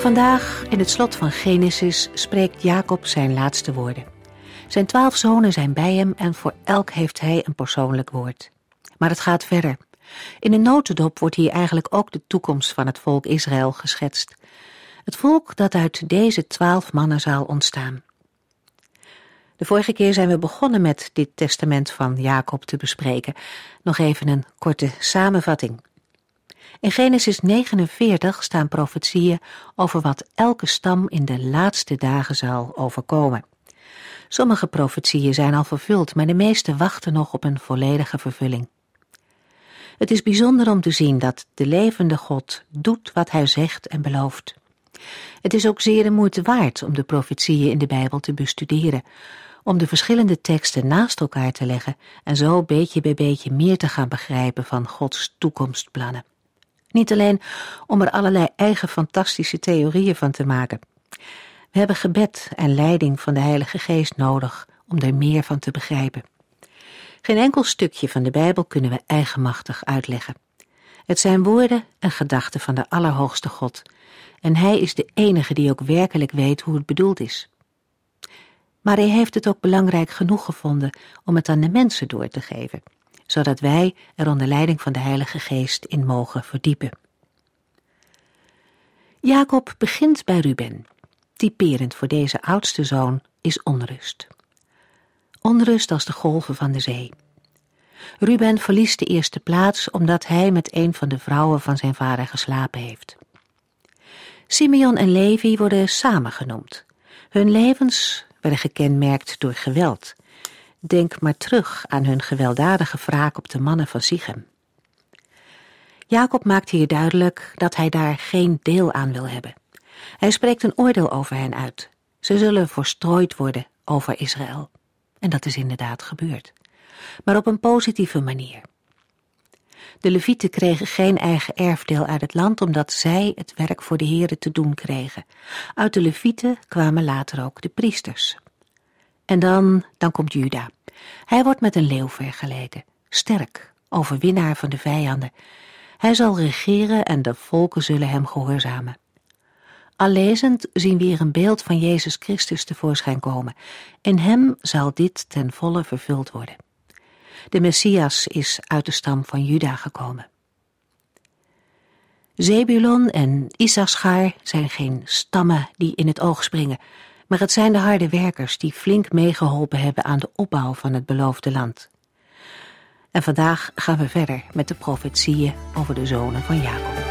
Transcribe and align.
Vandaag 0.00 0.64
in 0.68 0.78
het 0.78 0.90
slot 0.90 1.16
van 1.16 1.30
Genesis 1.30 2.08
spreekt 2.14 2.62
Jacob 2.62 3.06
zijn 3.06 3.32
laatste 3.32 3.72
woorden. 3.72 4.04
Zijn 4.68 4.86
twaalf 4.86 5.16
zonen 5.16 5.52
zijn 5.52 5.72
bij 5.72 5.94
hem 5.94 6.12
en 6.16 6.34
voor 6.34 6.54
elk 6.64 6.90
heeft 6.90 7.20
hij 7.20 7.42
een 7.46 7.54
persoonlijk 7.54 8.10
woord. 8.10 8.50
Maar 8.98 9.08
het 9.08 9.20
gaat 9.20 9.44
verder. 9.44 9.76
In 10.38 10.52
een 10.52 10.62
notendop 10.62 11.18
wordt 11.18 11.34
hier 11.34 11.50
eigenlijk 11.50 11.94
ook 11.94 12.10
de 12.10 12.22
toekomst 12.26 12.72
van 12.72 12.86
het 12.86 12.98
volk 12.98 13.26
Israël 13.26 13.72
geschetst. 13.72 14.34
Het 15.04 15.16
volk 15.16 15.56
dat 15.56 15.74
uit 15.74 16.08
deze 16.08 16.46
twaalf 16.46 16.92
mannen 16.92 17.20
zal 17.20 17.44
ontstaan. 17.44 18.02
De 19.56 19.64
vorige 19.64 19.92
keer 19.92 20.14
zijn 20.14 20.28
we 20.28 20.38
begonnen 20.38 20.80
met 20.80 21.10
dit 21.12 21.28
testament 21.34 21.90
van 21.90 22.16
Jacob 22.16 22.64
te 22.64 22.76
bespreken. 22.76 23.34
Nog 23.82 23.98
even 23.98 24.28
een 24.28 24.44
korte 24.58 24.90
samenvatting. 24.98 25.80
In 26.80 26.90
Genesis 26.90 27.40
49 27.40 28.42
staan 28.42 28.68
profetieën 28.68 29.40
over 29.76 30.00
wat 30.00 30.28
elke 30.34 30.66
stam 30.66 31.08
in 31.08 31.24
de 31.24 31.40
laatste 31.40 31.94
dagen 31.94 32.36
zal 32.36 32.76
overkomen. 32.76 33.44
Sommige 34.28 34.66
profetieën 34.66 35.34
zijn 35.34 35.54
al 35.54 35.64
vervuld, 35.64 36.14
maar 36.14 36.26
de 36.26 36.34
meeste 36.34 36.76
wachten 36.76 37.12
nog 37.12 37.32
op 37.32 37.44
een 37.44 37.58
volledige 37.58 38.18
vervulling. 38.18 38.68
Het 39.98 40.10
is 40.10 40.22
bijzonder 40.22 40.70
om 40.70 40.80
te 40.80 40.90
zien 40.90 41.18
dat 41.18 41.46
de 41.54 41.66
levende 41.66 42.16
God 42.16 42.62
doet 42.68 43.12
wat 43.14 43.30
hij 43.30 43.46
zegt 43.46 43.86
en 43.86 44.02
belooft. 44.02 44.54
Het 45.42 45.54
is 45.54 45.66
ook 45.66 45.80
zeer 45.80 46.02
de 46.02 46.10
moeite 46.10 46.42
waard 46.42 46.82
om 46.82 46.94
de 46.94 47.02
profetieën 47.02 47.70
in 47.70 47.78
de 47.78 47.86
Bijbel 47.86 48.20
te 48.20 48.34
bestuderen, 48.34 49.02
om 49.62 49.78
de 49.78 49.86
verschillende 49.86 50.40
teksten 50.40 50.86
naast 50.86 51.20
elkaar 51.20 51.52
te 51.52 51.66
leggen 51.66 51.96
en 52.24 52.36
zo 52.36 52.62
beetje 52.62 53.00
bij 53.00 53.14
beetje 53.14 53.50
meer 53.50 53.76
te 53.76 53.88
gaan 53.88 54.08
begrijpen 54.08 54.64
van 54.64 54.88
Gods 54.88 55.34
toekomstplannen. 55.38 56.24
Niet 56.90 57.12
alleen 57.12 57.40
om 57.86 58.02
er 58.02 58.10
allerlei 58.10 58.46
eigen 58.56 58.88
fantastische 58.88 59.58
theorieën 59.58 60.16
van 60.16 60.30
te 60.30 60.46
maken. 60.46 60.80
We 61.70 61.78
hebben 61.78 61.96
gebed 61.96 62.48
en 62.56 62.74
leiding 62.74 63.20
van 63.20 63.34
de 63.34 63.40
Heilige 63.40 63.78
Geest 63.78 64.16
nodig 64.16 64.68
om 64.88 64.98
er 64.98 65.14
meer 65.14 65.42
van 65.42 65.58
te 65.58 65.70
begrijpen. 65.70 66.22
Geen 67.22 67.36
enkel 67.36 67.64
stukje 67.64 68.08
van 68.08 68.22
de 68.22 68.30
Bijbel 68.30 68.64
kunnen 68.64 68.90
we 68.90 69.00
eigenmachtig 69.06 69.84
uitleggen. 69.84 70.34
Het 71.06 71.18
zijn 71.18 71.42
woorden 71.42 71.84
en 71.98 72.10
gedachten 72.10 72.60
van 72.60 72.74
de 72.74 72.88
Allerhoogste 72.88 73.48
God, 73.48 73.82
en 74.40 74.56
Hij 74.56 74.80
is 74.80 74.94
de 74.94 75.08
enige 75.14 75.54
die 75.54 75.70
ook 75.70 75.80
werkelijk 75.80 76.32
weet 76.32 76.60
hoe 76.60 76.74
het 76.74 76.86
bedoeld 76.86 77.20
is. 77.20 77.48
Maar 78.80 78.96
Hij 78.96 79.08
heeft 79.08 79.34
het 79.34 79.48
ook 79.48 79.60
belangrijk 79.60 80.10
genoeg 80.10 80.44
gevonden 80.44 80.98
om 81.24 81.34
het 81.34 81.48
aan 81.48 81.60
de 81.60 81.70
mensen 81.70 82.08
door 82.08 82.28
te 82.28 82.40
geven 82.40 82.82
zodat 83.30 83.60
wij 83.60 83.94
er 84.14 84.28
onder 84.28 84.46
leiding 84.46 84.80
van 84.80 84.92
de 84.92 84.98
Heilige 84.98 85.38
Geest 85.38 85.84
in 85.84 86.06
mogen 86.06 86.44
verdiepen. 86.44 86.90
Jacob 89.20 89.74
begint 89.78 90.24
bij 90.24 90.38
Ruben. 90.38 90.86
Typerend 91.36 91.94
voor 91.94 92.08
deze 92.08 92.42
oudste 92.42 92.84
zoon 92.84 93.20
is 93.40 93.62
onrust. 93.62 94.26
Onrust 95.40 95.90
als 95.90 96.04
de 96.04 96.12
golven 96.12 96.54
van 96.54 96.72
de 96.72 96.80
zee. 96.80 97.10
Ruben 98.18 98.58
verliest 98.58 98.98
de 98.98 99.04
eerste 99.04 99.40
plaats 99.40 99.90
omdat 99.90 100.26
hij 100.26 100.50
met 100.50 100.74
een 100.74 100.94
van 100.94 101.08
de 101.08 101.18
vrouwen 101.18 101.60
van 101.60 101.76
zijn 101.76 101.94
vader 101.94 102.26
geslapen 102.26 102.80
heeft. 102.80 103.16
Simeon 104.46 104.96
en 104.96 105.12
Levi 105.12 105.56
worden 105.56 105.88
samen 105.88 106.32
genoemd. 106.32 106.84
Hun 107.28 107.50
levens 107.50 108.24
werden 108.40 108.60
gekenmerkt 108.60 109.40
door 109.40 109.54
geweld 109.54 110.14
Denk 110.80 111.20
maar 111.20 111.36
terug 111.36 111.84
aan 111.88 112.04
hun 112.04 112.22
gewelddadige 112.22 112.98
wraak 113.06 113.38
op 113.38 113.48
de 113.48 113.60
mannen 113.60 113.86
van 113.86 114.00
Sichem. 114.00 114.46
Jacob 116.06 116.44
maakt 116.44 116.70
hier 116.70 116.86
duidelijk 116.86 117.52
dat 117.54 117.76
hij 117.76 117.88
daar 117.88 118.18
geen 118.18 118.58
deel 118.62 118.92
aan 118.92 119.12
wil 119.12 119.28
hebben. 119.28 119.54
Hij 120.16 120.30
spreekt 120.30 120.62
een 120.62 120.78
oordeel 120.78 121.10
over 121.10 121.36
hen 121.36 121.54
uit. 121.54 121.90
Ze 122.20 122.38
zullen 122.38 122.68
verstrooid 122.68 123.36
worden 123.36 123.66
over 123.84 124.20
Israël. 124.20 124.70
En 125.18 125.30
dat 125.30 125.46
is 125.46 125.56
inderdaad 125.56 126.02
gebeurd. 126.02 126.52
Maar 127.24 127.36
op 127.36 127.46
een 127.46 127.60
positieve 127.60 128.20
manier. 128.20 128.60
De 130.00 130.10
Levieten 130.10 130.50
kregen 130.50 130.86
geen 130.86 131.18
eigen 131.18 131.54
erfdeel 131.54 132.06
uit 132.06 132.20
het 132.20 132.34
land 132.34 132.60
omdat 132.60 132.92
zij 132.92 133.32
het 133.34 133.52
werk 133.56 133.82
voor 133.82 133.96
de 133.96 134.04
heren 134.04 134.38
te 134.38 134.50
doen 134.50 134.74
kregen. 134.74 135.24
Uit 135.74 135.92
de 135.92 136.00
Levieten 136.00 136.58
kwamen 136.68 137.04
later 137.04 137.44
ook 137.44 137.60
de 137.60 137.68
priesters. 137.68 138.36
En 139.30 139.38
dan, 139.38 139.84
dan 139.98 140.10
komt 140.10 140.32
Juda. 140.32 140.70
Hij 141.24 141.42
wordt 141.42 141.60
met 141.60 141.76
een 141.76 141.86
leeuw 141.86 142.08
vergeleken, 142.08 142.84
sterk, 143.08 143.72
overwinnaar 143.88 144.56
van 144.56 144.68
de 144.68 144.78
vijanden. 144.78 145.32
Hij 145.96 146.14
zal 146.14 146.38
regeren 146.38 147.04
en 147.04 147.22
de 147.22 147.34
volken 147.34 147.82
zullen 147.82 148.08
hem 148.08 148.26
gehoorzamen. 148.26 148.96
Allezend 149.96 150.66
zien 150.72 150.98
we 150.98 151.04
hier 151.04 151.20
een 151.20 151.32
beeld 151.32 151.62
van 151.62 151.78
Jezus 151.78 152.16
Christus 152.20 152.64
tevoorschijn 152.64 153.20
komen. 153.20 153.54
In 154.00 154.18
hem 154.18 154.56
zal 154.60 154.90
dit 154.94 155.28
ten 155.28 155.52
volle 155.52 155.84
vervuld 155.84 156.30
worden. 156.30 156.56
De 157.48 157.60
Messias 157.60 158.26
is 158.26 158.60
uit 158.66 158.84
de 158.84 158.92
stam 158.92 159.24
van 159.24 159.44
Juda 159.44 159.76
gekomen. 159.76 160.28
Zebulon 162.34 163.10
en 163.10 163.46
Issachar 163.56 164.34
zijn 164.42 164.70
geen 164.70 165.02
stammen 165.04 165.68
die 165.76 165.94
in 165.94 166.06
het 166.06 166.20
oog 166.20 166.44
springen, 166.44 166.78
maar 167.30 167.38
het 167.38 167.52
zijn 167.52 167.72
de 167.72 167.78
harde 167.78 168.08
werkers 168.08 168.58
die 168.58 168.72
flink 168.72 169.12
meegeholpen 169.12 169.78
hebben 169.78 170.04
aan 170.04 170.18
de 170.18 170.30
opbouw 170.34 170.74
van 170.74 170.92
het 170.92 171.06
beloofde 171.06 171.50
land. 171.50 171.88
En 173.10 173.22
vandaag 173.22 173.70
gaan 173.74 173.98
we 173.98 174.08
verder 174.08 174.44
met 174.52 174.68
de 174.68 174.74
profetieën 174.74 175.54
over 175.76 175.94
de 175.94 176.06
zonen 176.06 176.42
van 176.42 176.60
Jacob. 176.60 177.09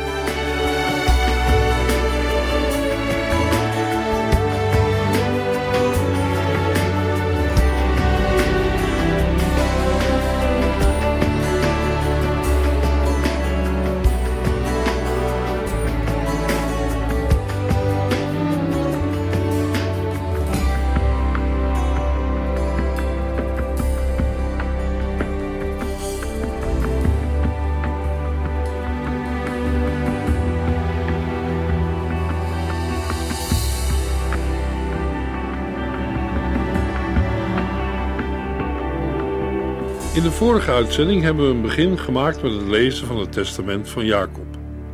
In 40.19 40.25
de 40.25 40.31
vorige 40.31 40.71
uitzending 40.71 41.21
hebben 41.21 41.45
we 41.45 41.53
een 41.53 41.61
begin 41.61 41.99
gemaakt 41.99 42.41
met 42.41 42.51
het 42.51 42.67
lezen 42.67 43.07
van 43.07 43.17
het 43.17 43.31
testament 43.31 43.89
van 43.89 44.05
Jacob, 44.05 44.45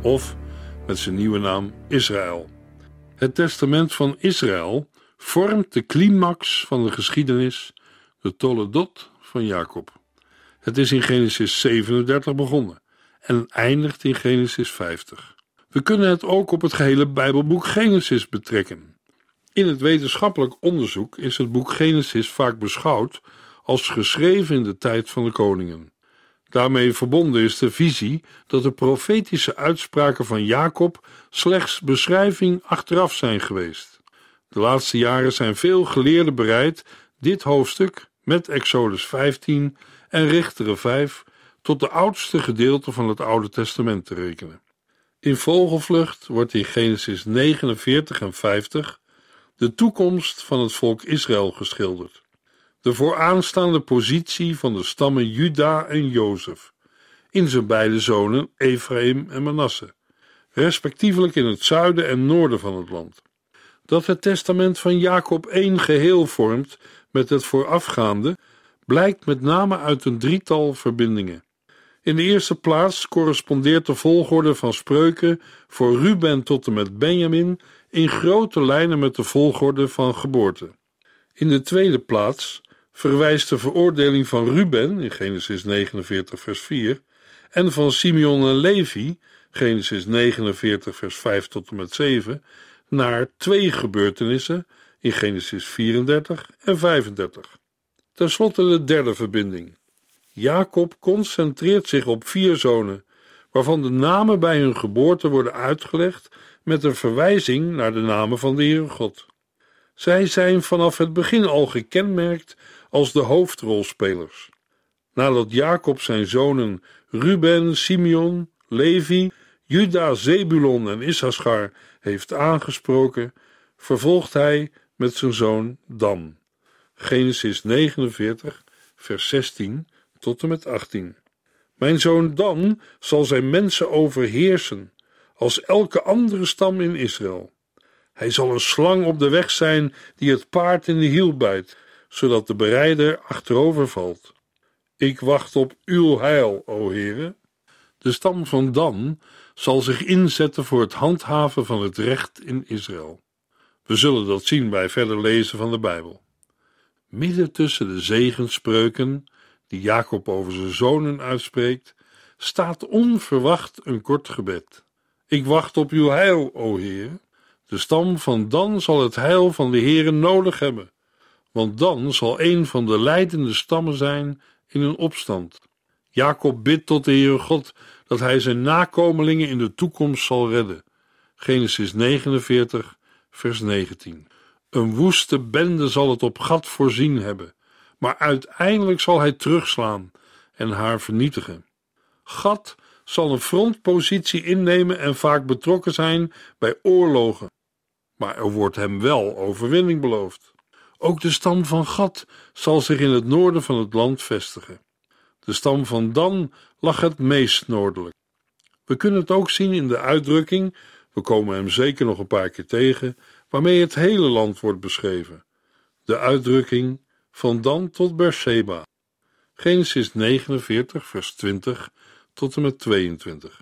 of 0.02 0.36
met 0.86 0.98
zijn 0.98 1.14
nieuwe 1.14 1.38
naam 1.38 1.72
Israël. 1.88 2.48
Het 3.14 3.34
testament 3.34 3.94
van 3.94 4.16
Israël 4.18 4.88
vormt 5.16 5.72
de 5.72 5.86
climax 5.86 6.64
van 6.66 6.84
de 6.84 6.92
geschiedenis, 6.92 7.72
de 8.20 8.36
Toledot 8.36 9.10
van 9.20 9.46
Jacob. 9.46 9.92
Het 10.60 10.78
is 10.78 10.92
in 10.92 11.02
Genesis 11.02 11.60
37 11.60 12.34
begonnen 12.34 12.82
en 13.20 13.46
eindigt 13.48 14.04
in 14.04 14.14
Genesis 14.14 14.70
50. 14.70 15.34
We 15.68 15.82
kunnen 15.82 16.08
het 16.08 16.24
ook 16.24 16.50
op 16.50 16.62
het 16.62 16.72
gehele 16.72 17.06
Bijbelboek 17.06 17.66
Genesis 17.66 18.28
betrekken. 18.28 18.96
In 19.52 19.66
het 19.66 19.80
wetenschappelijk 19.80 20.56
onderzoek 20.60 21.18
is 21.18 21.36
het 21.36 21.52
boek 21.52 21.70
Genesis 21.70 22.30
vaak 22.30 22.58
beschouwd 22.58 23.20
als 23.66 23.88
geschreven 23.88 24.56
in 24.56 24.62
de 24.62 24.78
tijd 24.78 25.10
van 25.10 25.24
de 25.24 25.32
koningen. 25.32 25.92
Daarmee 26.48 26.92
verbonden 26.92 27.42
is 27.42 27.58
de 27.58 27.70
visie 27.70 28.24
dat 28.46 28.62
de 28.62 28.70
profetische 28.70 29.56
uitspraken 29.56 30.24
van 30.24 30.44
Jacob 30.44 31.06
slechts 31.30 31.80
beschrijving 31.80 32.62
achteraf 32.64 33.14
zijn 33.14 33.40
geweest. 33.40 34.00
De 34.48 34.60
laatste 34.60 34.98
jaren 34.98 35.32
zijn 35.32 35.56
veel 35.56 35.84
geleerden 35.84 36.34
bereid 36.34 36.84
dit 37.20 37.42
hoofdstuk 37.42 38.08
met 38.22 38.48
Exodus 38.48 39.06
15 39.06 39.76
en 40.08 40.28
Richteren 40.28 40.78
5 40.78 41.22
tot 41.62 41.80
de 41.80 41.88
oudste 41.88 42.38
gedeelte 42.38 42.92
van 42.92 43.08
het 43.08 43.20
Oude 43.20 43.48
Testament 43.48 44.04
te 44.06 44.14
rekenen. 44.14 44.60
In 45.20 45.36
vogelvlucht 45.36 46.26
wordt 46.26 46.54
in 46.54 46.64
Genesis 46.64 47.24
49 47.24 48.20
en 48.20 48.32
50 48.32 49.00
de 49.56 49.74
toekomst 49.74 50.42
van 50.42 50.60
het 50.60 50.72
volk 50.72 51.02
Israël 51.02 51.50
geschilderd. 51.50 52.24
De 52.86 52.94
vooraanstaande 52.94 53.80
positie 53.80 54.58
van 54.58 54.74
de 54.74 54.82
stammen 54.82 55.28
Juda 55.28 55.84
en 55.84 56.08
Jozef, 56.08 56.72
in 57.30 57.48
zijn 57.48 57.66
beide 57.66 58.00
zonen 58.00 58.50
Ephraim 58.56 59.26
en 59.30 59.42
Manasse, 59.42 59.94
respectievelijk 60.50 61.34
in 61.34 61.44
het 61.44 61.62
zuiden 61.62 62.08
en 62.08 62.26
noorden 62.26 62.60
van 62.60 62.76
het 62.76 62.90
land. 62.90 63.22
Dat 63.84 64.06
het 64.06 64.22
testament 64.22 64.78
van 64.78 64.98
Jacob 64.98 65.46
één 65.46 65.80
geheel 65.80 66.26
vormt 66.26 66.78
met 67.10 67.28
het 67.28 67.44
voorafgaande, 67.44 68.36
blijkt 68.84 69.26
met 69.26 69.40
name 69.40 69.78
uit 69.78 70.04
een 70.04 70.18
drietal 70.18 70.74
verbindingen. 70.74 71.44
In 72.02 72.16
de 72.16 72.22
eerste 72.22 72.54
plaats 72.54 73.08
correspondeert 73.08 73.86
de 73.86 73.94
volgorde 73.94 74.54
van 74.54 74.72
spreuken 74.72 75.40
voor 75.68 76.00
Ruben 76.00 76.42
tot 76.42 76.66
en 76.66 76.72
met 76.72 76.98
Benjamin 76.98 77.60
in 77.90 78.08
grote 78.08 78.64
lijnen 78.64 78.98
met 78.98 79.14
de 79.14 79.24
volgorde 79.24 79.88
van 79.88 80.14
geboorte. 80.14 80.70
In 81.34 81.48
de 81.48 81.62
tweede 81.62 81.98
plaats 81.98 82.64
verwijst 82.96 83.48
de 83.48 83.58
veroordeling 83.58 84.28
van 84.28 84.48
Ruben 84.48 85.00
in 85.00 85.10
Genesis 85.10 85.64
49 85.64 86.40
vers 86.40 86.60
4 86.60 87.00
en 87.50 87.72
van 87.72 87.92
Simeon 87.92 88.48
en 88.48 88.56
Levi 88.56 89.18
Genesis 89.50 90.06
49 90.06 90.96
vers 90.96 91.16
5 91.16 91.46
tot 91.46 91.70
en 91.70 91.76
met 91.76 91.94
7 91.94 92.44
naar 92.88 93.28
twee 93.36 93.72
gebeurtenissen 93.72 94.66
in 95.00 95.12
Genesis 95.12 95.66
34 95.66 96.50
en 96.64 96.78
35. 96.78 97.58
Ten 98.14 98.30
slotte 98.30 98.68
de 98.68 98.84
derde 98.84 99.14
verbinding. 99.14 99.76
Jacob 100.32 100.96
concentreert 101.00 101.88
zich 101.88 102.06
op 102.06 102.26
vier 102.26 102.56
zonen, 102.56 103.04
waarvan 103.50 103.82
de 103.82 103.90
namen 103.90 104.40
bij 104.40 104.58
hun 104.58 104.76
geboorte 104.76 105.28
worden 105.28 105.52
uitgelegd 105.52 106.28
met 106.62 106.84
een 106.84 106.94
verwijzing 106.94 107.72
naar 107.72 107.92
de 107.92 108.00
namen 108.00 108.38
van 108.38 108.56
de 108.56 108.62
Heere 108.62 108.88
God. 108.88 109.26
Zij 109.94 110.26
zijn 110.26 110.62
vanaf 110.62 110.98
het 110.98 111.12
begin 111.12 111.44
al 111.44 111.66
gekenmerkt 111.66 112.56
als 112.90 113.12
de 113.12 113.20
hoofdrolspelers. 113.20 114.50
Nadat 115.14 115.52
Jacob 115.52 116.00
zijn 116.00 116.26
zonen 116.26 116.82
Ruben, 117.08 117.76
Simeon, 117.76 118.50
Levi, 118.68 119.30
Juda, 119.64 120.14
Zebulon 120.14 120.90
en 120.90 121.02
Issachar 121.02 121.72
heeft 122.00 122.32
aangesproken, 122.32 123.32
vervolgt 123.76 124.32
hij 124.32 124.70
met 124.96 125.14
zijn 125.14 125.32
zoon 125.32 125.76
Dan. 125.86 126.36
Genesis 126.94 127.62
49, 127.62 128.64
vers 128.96 129.28
16 129.28 129.88
tot 130.18 130.42
en 130.42 130.48
met 130.48 130.66
18. 130.66 131.16
Mijn 131.74 132.00
zoon 132.00 132.34
Dan 132.34 132.80
zal 132.98 133.24
zijn 133.24 133.50
mensen 133.50 133.90
overheersen, 133.90 134.92
als 135.34 135.60
elke 135.60 136.02
andere 136.02 136.44
stam 136.44 136.80
in 136.80 136.94
Israël. 136.94 137.52
Hij 138.12 138.30
zal 138.30 138.52
een 138.52 138.60
slang 138.60 139.04
op 139.04 139.18
de 139.18 139.28
weg 139.28 139.50
zijn 139.50 139.94
die 140.16 140.30
het 140.30 140.50
paard 140.50 140.88
in 140.88 140.98
de 140.98 141.06
hiel 141.06 141.36
bijt, 141.36 141.76
zodat 142.08 142.46
de 142.46 142.54
berijder 142.54 143.18
achterover 143.18 143.88
valt. 143.88 144.32
Ik 144.96 145.20
wacht 145.20 145.56
op 145.56 145.74
uw 145.84 146.18
heil, 146.18 146.62
o 146.66 146.90
heren. 146.90 147.36
De 147.98 148.12
stam 148.12 148.46
van 148.46 148.72
Dan 148.72 149.18
zal 149.54 149.80
zich 149.80 150.04
inzetten 150.04 150.64
voor 150.64 150.80
het 150.80 150.92
handhaven 150.92 151.66
van 151.66 151.82
het 151.82 151.98
recht 151.98 152.44
in 152.44 152.64
Israël. 152.68 153.20
We 153.82 153.96
zullen 153.96 154.26
dat 154.26 154.44
zien 154.44 154.70
bij 154.70 154.88
verder 154.88 155.20
lezen 155.20 155.58
van 155.58 155.70
de 155.70 155.78
Bijbel. 155.78 156.22
Midden 157.08 157.52
tussen 157.52 157.88
de 157.88 158.00
zegenspreuken 158.00 159.26
die 159.66 159.80
Jacob 159.80 160.28
over 160.28 160.52
zijn 160.52 160.74
zonen 160.74 161.20
uitspreekt, 161.20 161.94
staat 162.36 162.86
onverwacht 162.86 163.80
een 163.84 164.00
kort 164.00 164.28
gebed. 164.28 164.84
Ik 165.26 165.46
wacht 165.46 165.76
op 165.76 165.90
uw 165.90 166.08
heil, 166.08 166.50
o 166.54 166.76
Heer. 166.76 167.18
De 167.66 167.78
stam 167.78 168.18
van 168.18 168.48
Dan 168.48 168.80
zal 168.80 169.02
het 169.02 169.14
heil 169.14 169.52
van 169.52 169.70
de 169.70 169.80
Heere 169.80 170.10
nodig 170.10 170.58
hebben, 170.58 170.90
want 171.56 171.78
dan 171.78 172.12
zal 172.12 172.40
een 172.40 172.66
van 172.66 172.86
de 172.86 173.00
leidende 173.00 173.54
stammen 173.54 173.96
zijn 173.96 174.40
in 174.66 174.80
een 174.80 174.96
opstand. 174.96 175.60
Jacob 176.10 176.64
bidt 176.64 176.86
tot 176.86 177.04
de 177.04 177.10
Heere 177.10 177.38
God 177.38 177.72
dat 178.06 178.18
hij 178.18 178.40
zijn 178.40 178.62
nakomelingen 178.62 179.48
in 179.48 179.58
de 179.58 179.74
toekomst 179.74 180.24
zal 180.24 180.50
redden. 180.50 180.82
Genesis 181.34 181.92
49, 181.92 182.98
vers 183.30 183.60
19. 183.60 184.26
Een 184.70 184.94
woeste 184.94 185.38
bende 185.38 185.88
zal 185.88 186.10
het 186.10 186.22
op 186.22 186.38
gat 186.38 186.66
voorzien 186.66 187.16
hebben, 187.16 187.54
maar 187.98 188.18
uiteindelijk 188.18 189.00
zal 189.00 189.18
hij 189.20 189.32
terugslaan 189.32 190.10
en 190.54 190.70
haar 190.70 191.00
vernietigen. 191.00 191.66
Gad 192.24 192.74
zal 193.04 193.32
een 193.32 193.40
frontpositie 193.40 194.44
innemen 194.44 194.98
en 194.98 195.14
vaak 195.14 195.46
betrokken 195.46 195.94
zijn 195.94 196.32
bij 196.58 196.74
oorlogen, 196.82 197.50
maar 198.16 198.36
er 198.36 198.52
wordt 198.52 198.76
hem 198.76 199.00
wel 199.00 199.36
overwinning 199.36 200.00
beloofd. 200.00 200.54
Ook 200.98 201.20
de 201.20 201.30
stam 201.30 201.64
van 201.64 201.86
Gad 201.86 202.26
zal 202.52 202.80
zich 202.80 203.00
in 203.00 203.10
het 203.10 203.24
noorden 203.24 203.62
van 203.62 203.78
het 203.78 203.92
land 203.92 204.22
vestigen. 204.22 204.80
De 205.38 205.52
stam 205.52 205.86
van 205.86 206.12
Dan 206.12 206.52
lag 206.78 207.00
het 207.00 207.18
meest 207.18 207.68
noordelijk. 207.68 208.14
We 208.84 208.96
kunnen 208.96 209.20
het 209.20 209.30
ook 209.30 209.50
zien 209.50 209.72
in 209.72 209.88
de 209.88 209.98
uitdrukking, 209.98 210.76
we 211.12 211.20
komen 211.20 211.56
hem 211.56 211.68
zeker 211.68 212.06
nog 212.06 212.18
een 212.18 212.26
paar 212.26 212.50
keer 212.50 212.66
tegen, 212.66 213.16
waarmee 213.48 213.80
het 213.80 213.94
hele 213.94 214.28
land 214.28 214.60
wordt 214.60 214.80
beschreven. 214.80 215.44
De 216.04 216.18
uitdrukking 216.18 217.00
van 217.30 217.60
Dan 217.60 217.90
tot 217.90 218.16
Beersheba. 218.16 218.82
Genesis 219.54 220.14
49, 220.14 221.06
vers 221.06 221.34
20 221.34 221.90
tot 222.32 222.56
en 222.56 222.62
met 222.62 222.78
22. 222.78 223.60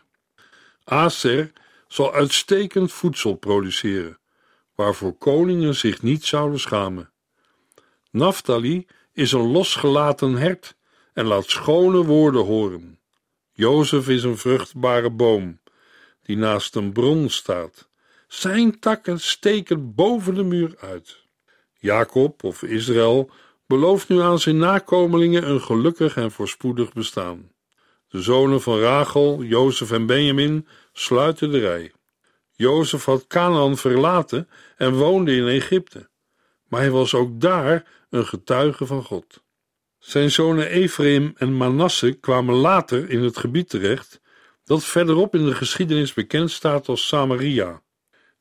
Aser 0.84 1.52
zal 1.88 2.14
uitstekend 2.14 2.92
voedsel 2.92 3.34
produceren, 3.34 4.18
waarvoor 4.74 5.12
koningen 5.12 5.74
zich 5.74 6.02
niet 6.02 6.24
zouden 6.24 6.60
schamen. 6.60 7.13
Naphtali 8.14 8.86
is 9.12 9.32
een 9.32 9.50
losgelaten 9.50 10.34
hert 10.34 10.76
en 11.12 11.26
laat 11.26 11.48
schone 11.48 12.04
woorden 12.04 12.44
horen. 12.44 12.98
Jozef 13.52 14.08
is 14.08 14.22
een 14.22 14.38
vruchtbare 14.38 15.10
boom 15.10 15.60
die 16.22 16.36
naast 16.36 16.74
een 16.74 16.92
bron 16.92 17.28
staat. 17.28 17.88
Zijn 18.28 18.78
takken 18.78 19.20
steken 19.20 19.94
boven 19.94 20.34
de 20.34 20.42
muur 20.42 20.74
uit. 20.80 21.22
Jacob 21.78 22.44
of 22.44 22.62
Israël 22.62 23.30
belooft 23.66 24.08
nu 24.08 24.20
aan 24.20 24.38
zijn 24.38 24.58
nakomelingen 24.58 25.48
een 25.48 25.60
gelukkig 25.60 26.16
en 26.16 26.30
voorspoedig 26.30 26.92
bestaan. 26.92 27.52
De 28.08 28.22
zonen 28.22 28.62
van 28.62 28.78
Rachel, 28.78 29.42
Jozef 29.42 29.90
en 29.90 30.06
Benjamin 30.06 30.66
sluiten 30.92 31.50
de 31.50 31.58
rij. 31.58 31.92
Jozef 32.52 33.04
had 33.04 33.26
Canaan 33.26 33.76
verlaten 33.76 34.48
en 34.76 34.94
woonde 34.94 35.36
in 35.36 35.46
Egypte, 35.46 36.08
maar 36.68 36.80
hij 36.80 36.90
was 36.90 37.14
ook 37.14 37.40
daar 37.40 37.84
een 38.10 38.26
getuige 38.26 38.86
van 38.86 39.02
God. 39.02 39.42
Zijn 39.98 40.30
zonen 40.30 40.68
Ephraim 40.68 41.32
en 41.36 41.56
Manasse 41.56 42.12
kwamen 42.12 42.54
later 42.54 43.10
in 43.10 43.22
het 43.22 43.36
gebied 43.36 43.68
terecht 43.68 44.20
dat 44.64 44.84
verderop 44.84 45.34
in 45.34 45.44
de 45.44 45.54
geschiedenis 45.54 46.12
bekend 46.12 46.50
staat 46.50 46.88
als 46.88 47.06
Samaria. 47.06 47.82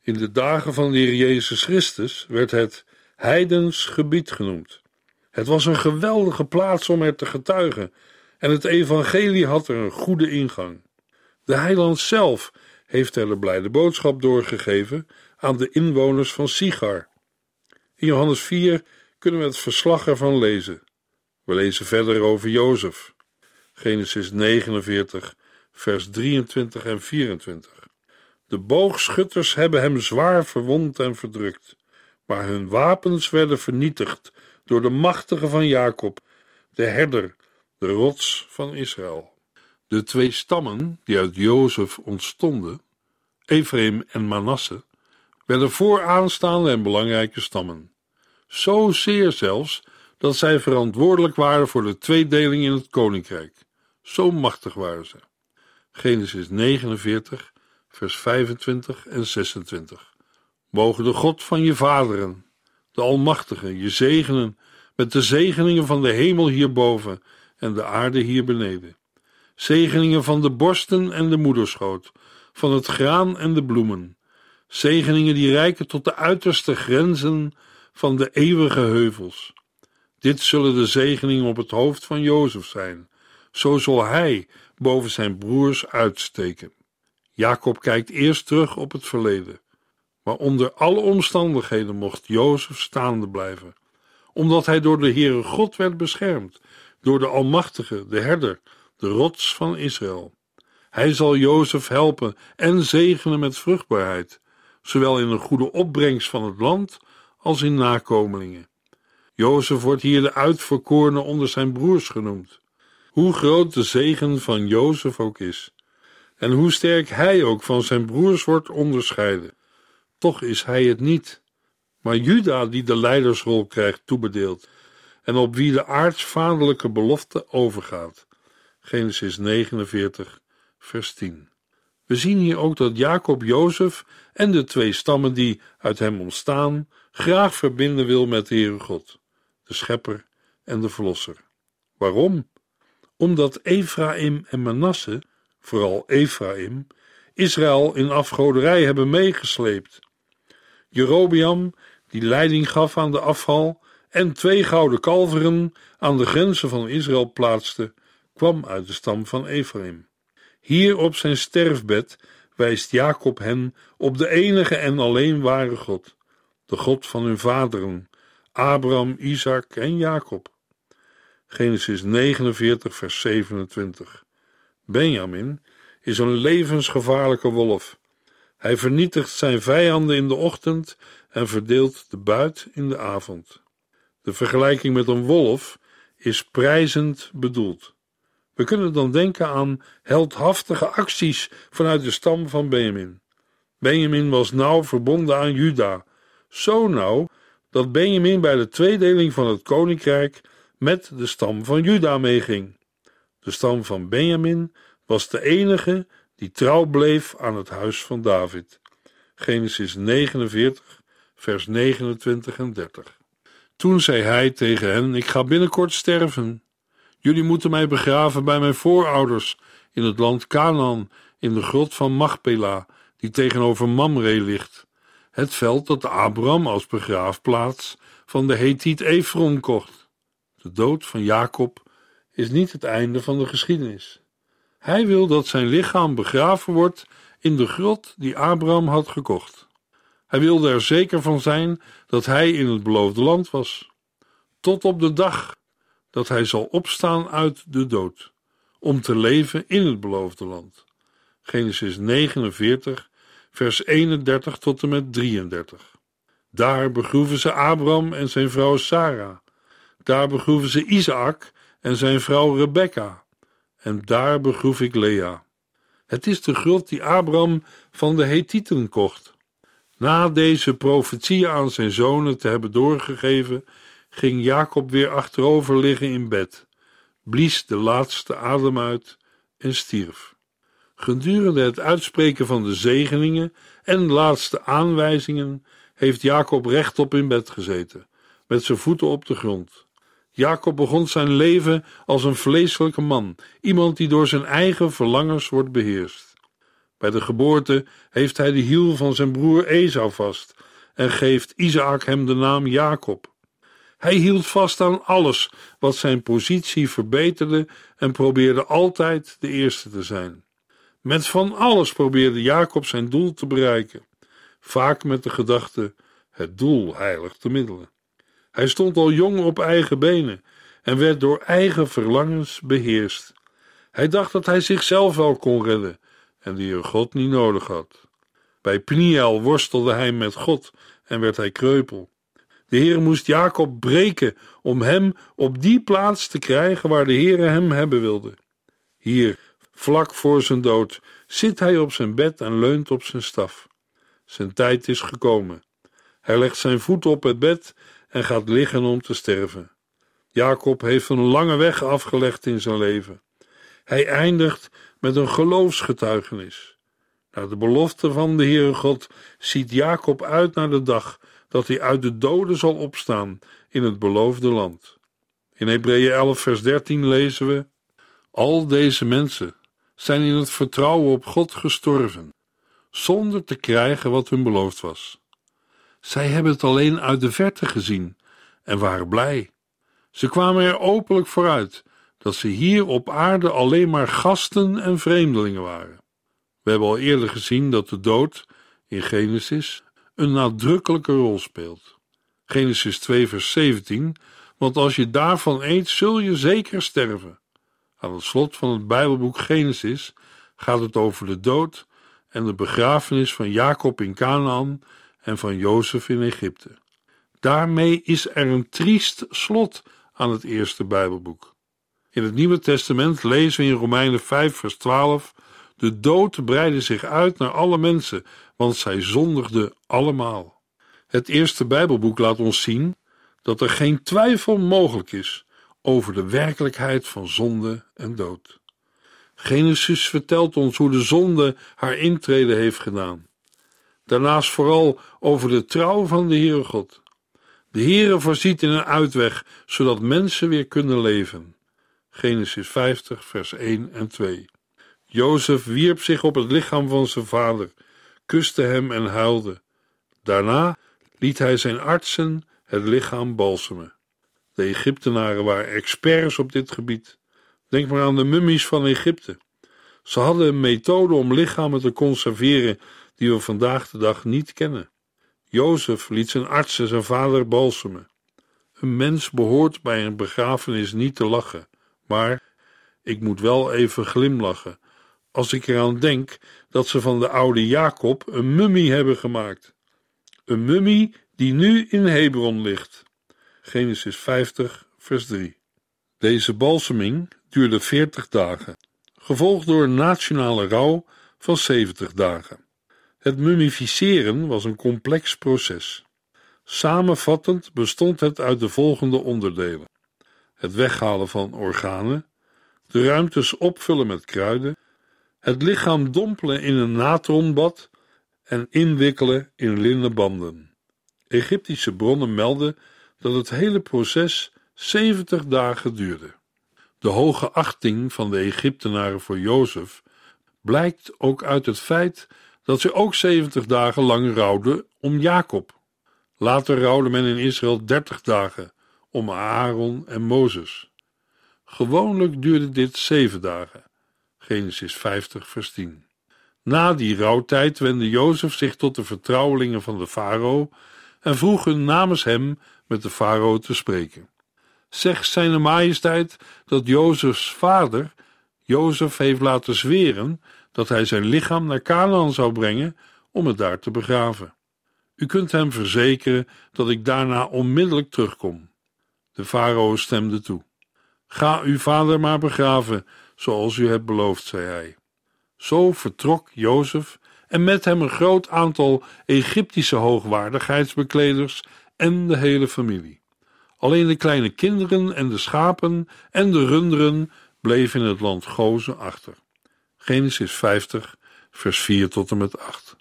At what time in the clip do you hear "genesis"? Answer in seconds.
23.73-24.31, 55.91-56.49, 128.79-129.37, 171.47-172.01, 209.35-209.95, 251.41-251.97, 389.01-389.83, 392.45-392.99, 399.37-400.13, 429.35-430.09, 442.09-442.67, 483.61-484.17, 534.45-534.95, 579.97-580.51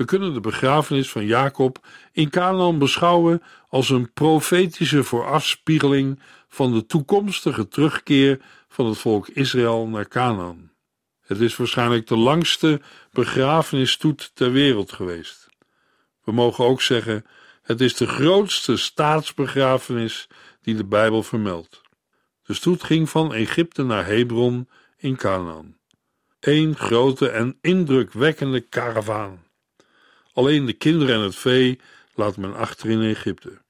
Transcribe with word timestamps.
We 0.00 0.06
kunnen 0.06 0.32
de 0.34 0.40
begrafenis 0.40 1.10
van 1.10 1.26
Jacob 1.26 1.86
in 2.12 2.30
Canaan 2.30 2.78
beschouwen 2.78 3.42
als 3.68 3.90
een 3.90 4.12
profetische 4.12 5.04
voorafspiegeling 5.04 6.20
van 6.48 6.72
de 6.72 6.86
toekomstige 6.86 7.68
terugkeer 7.68 8.40
van 8.68 8.86
het 8.86 8.98
volk 8.98 9.28
Israël 9.28 9.88
naar 9.88 10.08
Canaan. 10.08 10.72
Het 11.20 11.40
is 11.40 11.56
waarschijnlijk 11.56 12.06
de 12.06 12.16
langste 12.16 12.80
begrafenisstoet 13.12 14.30
ter 14.34 14.52
wereld 14.52 14.92
geweest. 14.92 15.48
We 16.24 16.32
mogen 16.32 16.64
ook 16.64 16.82
zeggen: 16.82 17.26
het 17.62 17.80
is 17.80 17.94
de 17.94 18.06
grootste 18.06 18.76
staatsbegrafenis 18.76 20.28
die 20.62 20.76
de 20.76 20.84
Bijbel 20.84 21.22
vermeldt. 21.22 21.80
De 22.42 22.54
stoet 22.54 22.82
ging 22.82 23.10
van 23.10 23.34
Egypte 23.34 23.82
naar 23.82 24.06
Hebron 24.06 24.68
in 24.96 25.16
Canaan. 25.16 25.76
Eén 26.40 26.76
grote 26.76 27.28
en 27.28 27.58
indrukwekkende 27.60 28.60
karavaan. 28.60 29.48
Alleen 30.32 30.66
de 30.66 30.72
kinderen 30.72 31.14
en 31.14 31.20
het 31.20 31.36
vee 31.36 31.80
laat 32.14 32.36
men 32.36 32.54
achter 32.54 32.90
in 32.90 33.02
Egypte. 33.02 33.60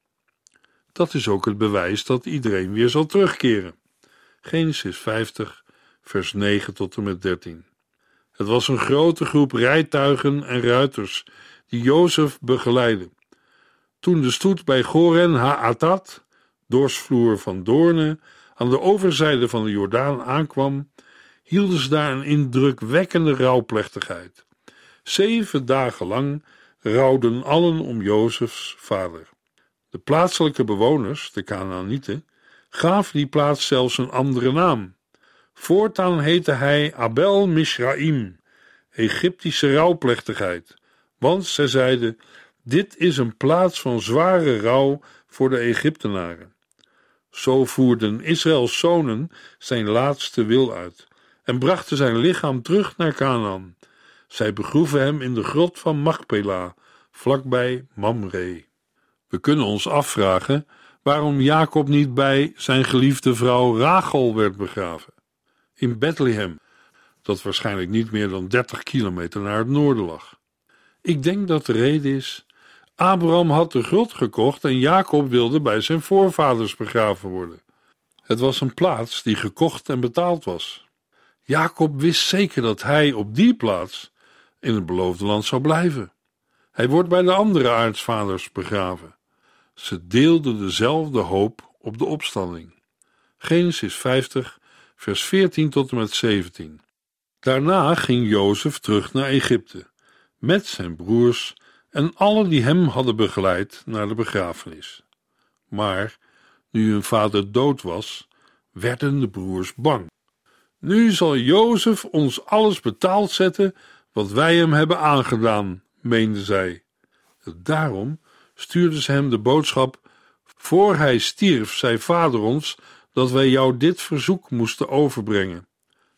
Dat 0.93 1.15
is 1.15 1.29
ook 1.29 1.45
het 1.45 1.59
bewijs 1.59 2.05
dat 2.05 2.27
iedereen 2.27 2.73
weer 2.73 2.89
zal 2.89 3.07
terugkeren. 3.07 3.75
Genesis 4.41 4.99
50, 4.99 5.65
vers 6.03 6.33
9 6.33 6.75
tot 6.75 6.97
en 6.97 7.03
met 7.03 7.23
13. 7.23 7.65
Het 8.33 8.47
was 8.47 8.69
een 8.69 8.79
grote 8.79 9.25
groep 9.25 9.53
rijtuigen 9.53 10.45
en 10.45 10.61
ruiters 10.61 11.25
die 11.69 11.83
Jozef 11.83 12.39
begeleidde. 12.41 13.11
Toen 14.01 14.21
de 14.21 14.31
stoet 14.31 14.65
bij 14.65 14.83
Goren 14.83 15.35
Haatat, 15.35 16.25
dorsvloer 16.67 17.39
van 17.39 17.65
doornen, 17.65 18.21
aan 18.55 18.71
de 18.71 18.81
overzijde 18.81 19.49
van 19.49 19.65
de 19.65 19.71
Jordaan 19.71 20.23
aankwam, 20.23 20.91
hielden 21.43 21.79
ze 21.79 21.89
daar 21.89 22.13
een 22.13 22.23
indrukwekkende 22.23 23.35
rouwplechtigheid. 23.35 24.47
Zeven 25.11 25.67
dagen 25.67 26.07
lang 26.07 26.45
rouwden 26.81 27.43
allen 27.45 27.81
om 27.81 28.03
Jozefs 28.03 28.75
vader. 28.79 29.29
De 29.89 29.99
plaatselijke 29.99 30.65
bewoners, 30.65 31.33
de 31.33 31.45
Canaanieten, 31.45 32.27
gaven 32.69 33.13
die 33.13 33.27
plaats 33.27 33.67
zelfs 33.67 33.99
een 33.99 34.11
andere 34.11 34.53
naam. 34.53 34.95
Voortaan 35.55 36.21
heette 36.21 36.53
hij 36.53 36.95
Abel 36.95 37.47
Mishraim, 37.47 38.41
Egyptische 38.91 39.75
rouwplechtigheid, 39.75 40.75
want 41.19 41.47
zij 41.47 41.67
zeiden: 41.67 42.19
Dit 42.63 42.97
is 42.97 43.17
een 43.17 43.37
plaats 43.37 43.81
van 43.81 44.01
zware 44.01 44.61
rouw 44.61 45.01
voor 45.27 45.51
de 45.51 45.59
Egyptenaren. 45.59 46.55
Zo 47.31 47.65
voerden 47.65 48.21
Israëls 48.21 48.79
zonen 48.79 49.31
zijn 49.59 49.89
laatste 49.89 50.45
wil 50.45 50.75
uit 50.75 51.07
en 51.43 51.59
brachten 51.59 51.97
zijn 51.97 52.17
lichaam 52.17 52.63
terug 52.63 52.97
naar 52.97 53.15
Canaan. 53.15 53.75
Zij 54.31 54.53
begroeven 54.53 55.01
hem 55.01 55.21
in 55.21 55.35
de 55.35 55.43
grot 55.43 55.79
van 55.79 56.03
Machpela, 56.03 56.75
vlakbij 57.11 57.87
Mamre. 57.95 58.65
We 59.29 59.39
kunnen 59.39 59.65
ons 59.65 59.89
afvragen 59.89 60.67
waarom 61.03 61.41
Jacob 61.41 61.89
niet 61.89 62.15
bij 62.15 62.53
zijn 62.57 62.85
geliefde 62.85 63.35
vrouw 63.35 63.79
Rachel 63.79 64.35
werd 64.35 64.57
begraven. 64.57 65.13
In 65.75 65.99
Bethlehem, 65.99 66.59
dat 67.23 67.43
waarschijnlijk 67.43 67.89
niet 67.89 68.11
meer 68.11 68.29
dan 68.29 68.49
30 68.49 68.83
kilometer 68.83 69.41
naar 69.41 69.59
het 69.59 69.69
noorden 69.69 70.05
lag. 70.05 70.39
Ik 71.03 71.23
denk 71.23 71.49
dat 71.49 71.67
de 71.67 71.73
reden 71.73 72.15
is: 72.15 72.47
Abraham 72.95 73.51
had 73.51 73.73
de 73.73 73.83
grot 73.83 74.13
gekocht 74.13 74.65
en 74.65 74.79
Jacob 74.79 75.29
wilde 75.29 75.61
bij 75.61 75.81
zijn 75.81 76.01
voorvaders 76.01 76.77
begraven 76.77 77.29
worden. 77.29 77.61
Het 78.23 78.41
was 78.41 78.61
een 78.61 78.75
plaats 78.75 79.23
die 79.23 79.37
gekocht 79.37 79.89
en 79.89 80.01
betaald 80.01 80.45
was. 80.45 80.89
Jacob 81.43 82.01
wist 82.01 82.27
zeker 82.27 82.63
dat 82.63 82.83
hij 82.83 83.13
op 83.13 83.35
die 83.35 83.55
plaats 83.55 84.13
in 84.61 84.75
het 84.75 84.87
beloofde 84.87 85.25
land 85.25 85.45
zou 85.45 85.61
blijven. 85.61 86.13
Hij 86.71 86.89
wordt 86.89 87.09
bij 87.09 87.23
de 87.23 87.33
andere 87.33 87.71
aartsvaders 87.71 88.53
begraven. 88.53 89.17
Ze 89.75 90.07
deelden 90.07 90.59
dezelfde 90.59 91.19
hoop 91.19 91.75
op 91.79 91.99
de 91.99 92.05
opstanding. 92.05 92.83
Genesis 93.39 93.95
50, 93.95 94.59
vers 94.97 95.25
14 95.25 95.71
tot 95.71 95.91
en 95.91 95.97
met 95.97 96.11
17. 96.11 96.81
Daarna 97.41 97.95
ging 97.95 98.29
Jozef 98.29 98.79
terug 98.79 99.13
naar 99.13 99.29
Egypte 99.29 99.87
met 100.39 100.67
zijn 100.67 100.97
broers 100.97 101.55
en 101.91 102.15
alle 102.15 102.49
die 102.49 102.63
hem 102.63 102.85
hadden 102.85 103.17
begeleid 103.17 103.83
naar 103.87 104.09
de 104.09 104.15
begrafenis. 104.15 105.03
Maar 105.69 106.19
nu 106.71 106.91
hun 106.91 107.03
vader 107.03 107.53
dood 107.53 107.83
was, 107.83 108.29
werden 108.71 109.21
de 109.21 109.29
broers 109.29 109.75
bang. 109.75 110.07
Nu 110.79 111.13
zal 111.13 111.37
Jozef 111.37 112.05
ons 112.05 112.45
alles 112.45 112.81
betaald 112.81 113.31
zetten 113.31 113.75
wat 114.13 114.31
wij 114.31 114.57
hem 114.57 114.73
hebben 114.73 114.99
aangedaan, 114.99 115.83
meenden 116.01 116.45
zij. 116.45 116.83
Daarom 117.57 118.21
stuurden 118.55 119.03
ze 119.03 119.13
hem 119.13 119.31
de 119.31 119.39
boodschap: 119.39 120.01
Voor 120.45 120.97
hij 120.97 121.19
stierf, 121.19 121.73
zei 121.73 121.99
vader 121.99 122.41
ons 122.41 122.79
dat 123.13 123.31
wij 123.31 123.49
jou 123.49 123.77
dit 123.77 124.01
verzoek 124.01 124.51
moesten 124.51 124.89
overbrengen. 124.89 125.69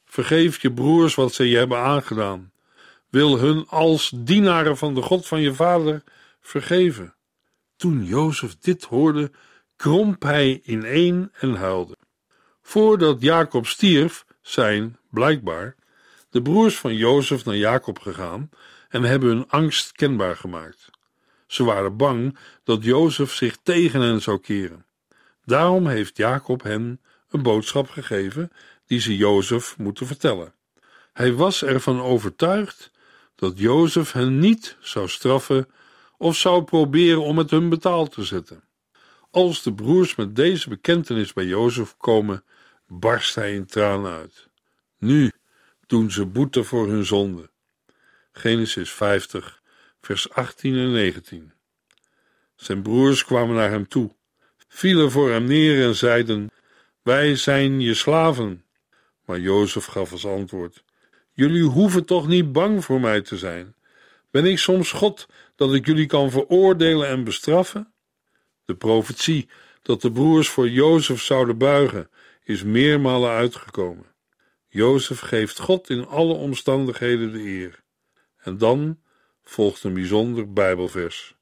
Vergeef 0.05 0.63
je 0.63 0.73
broers 0.73 1.15
wat 1.15 1.35
ze 1.35 1.49
je 1.49 1.57
hebben 1.57 1.79
aangedaan. 1.79 2.53
Wil 3.09 3.39
hun 3.39 3.69
als 3.69 4.13
dienaren 4.15 4.77
van 4.77 4.95
de 4.95 5.03
God 5.03 5.27
van 5.27 5.41
je 5.41 5.55
vader 5.55 6.03
vergeven. 6.41 7.15
Toen 7.77 8.05
Jozef 8.05 8.59
dit 8.59 8.85
hoorde, 8.85 9.31
kromp 9.77 10.23
hij 10.23 10.61
ineen 10.65 11.31
en 11.33 11.55
huilde. 11.55 11.97
Voordat 12.63 13.21
Jacob 13.21 13.67
stierf, 13.67 14.25
zijn, 14.41 14.99
blijkbaar, 15.11 15.75
de 16.33 16.43
broers 16.43 16.79
van 16.79 16.95
Jozef 16.95 17.45
naar 17.45 17.57
Jacob 17.57 17.99
gegaan 17.99 18.51
en 18.89 19.03
hebben 19.03 19.29
hun 19.29 19.49
angst 19.49 19.93
kenbaar 19.93 20.37
gemaakt. 20.37 20.91
Ze 21.47 21.65
waren 21.65 21.97
bang 21.97 22.39
dat 22.65 22.85
Jozef 22.85 23.33
zich 23.33 23.57
tegen 23.63 24.01
hen 24.01 24.23
zou 24.23 24.41
keren. 24.41 24.87
Daarom 25.45 25.87
heeft 25.87 26.17
Jacob 26.17 26.63
hen 26.63 27.01
een 27.29 27.43
boodschap 27.43 27.89
gegeven 27.89 28.51
die 28.87 29.01
ze 29.01 29.17
Jozef 29.17 29.79
moeten 29.79 30.07
vertellen. 30.07 30.55
Hij 31.13 31.33
was 31.33 31.65
ervan 31.65 32.01
overtuigd 32.01 32.91
dat 33.35 33.59
Jozef 33.59 34.13
hen 34.13 34.39
niet 34.39 34.77
zou 34.81 35.09
straffen 35.09 35.69
of 36.17 36.37
zou 36.37 36.63
proberen 36.63 37.23
om 37.23 37.39
het 37.39 37.51
hun 37.51 37.69
betaald 37.69 38.13
te 38.13 38.25
zetten. 38.25 38.65
Als 39.31 39.63
de 39.63 39.75
broers 39.75 40.15
met 40.15 40.37
deze 40.37 40.69
bekentenis 40.69 41.33
bij 41.33 41.45
Jozef 41.45 41.97
komen, 41.97 42.45
barst 42.87 43.35
hij 43.35 43.55
in 43.55 43.67
tranen 43.67 44.13
uit. 44.13 44.49
Nu 44.99 45.33
doen 45.93 46.11
ze 46.11 46.27
boete 46.27 46.65
voor 46.65 46.89
hun 46.89 47.05
zonde. 47.05 47.51
Genesis 48.33 48.91
50, 48.91 49.63
vers 50.01 50.31
18 50.31 50.77
en 50.77 50.93
19. 50.93 51.53
Zijn 52.57 52.83
broers 52.83 53.25
kwamen 53.25 53.55
naar 53.55 53.71
hem 53.71 53.89
toe, 53.89 54.15
vielen 54.69 55.11
voor 55.11 55.31
hem 55.31 55.45
neer 55.45 55.87
en 55.87 55.95
zeiden: 55.95 56.51
Wij 57.03 57.37
zijn 57.37 57.81
je 57.81 57.95
slaven. 57.95 58.65
Maar 59.25 59.41
Jozef 59.41 59.85
gaf 59.85 60.13
als 60.13 60.27
antwoord: 60.27 60.85
Jullie 61.33 61.63
hoeven 61.63 62.05
toch 62.05 62.29
niet 62.29 62.53
bang 62.53 62.85
voor 62.85 63.01
mij 63.01 63.21
te 63.21 63.39
zijn. 63.39 63.75
Ben 64.31 64.45
ik 64.45 64.59
soms 64.59 64.93
God 64.93 65.27
dat 65.57 65.75
ik 65.75 65.87
jullie 65.87 66.07
kan 66.07 66.31
veroordelen 66.31 67.09
en 67.09 67.25
bestraffen? 67.25 67.93
De 68.65 68.75
profetie 68.75 69.49
dat 69.83 70.01
de 70.01 70.13
broers 70.13 70.49
voor 70.49 70.69
Jozef 70.69 71.23
zouden 71.23 71.59
buigen, 71.59 72.11
is 72.45 72.63
meermalen 72.63 73.31
uitgekomen. 73.31 74.12
Jozef 74.75 75.21
geeft 75.21 75.59
God 75.59 75.91
in 75.91 76.07
alle 76.07 76.33
omstandigheden 76.33 77.33
de 77.33 77.39
eer. 77.39 77.83
En 78.37 78.59
dan 78.59 78.99
volgt 79.43 79.85
een 79.85 79.95
bijzonder 79.95 80.53
Bijbelvers. 80.53 81.35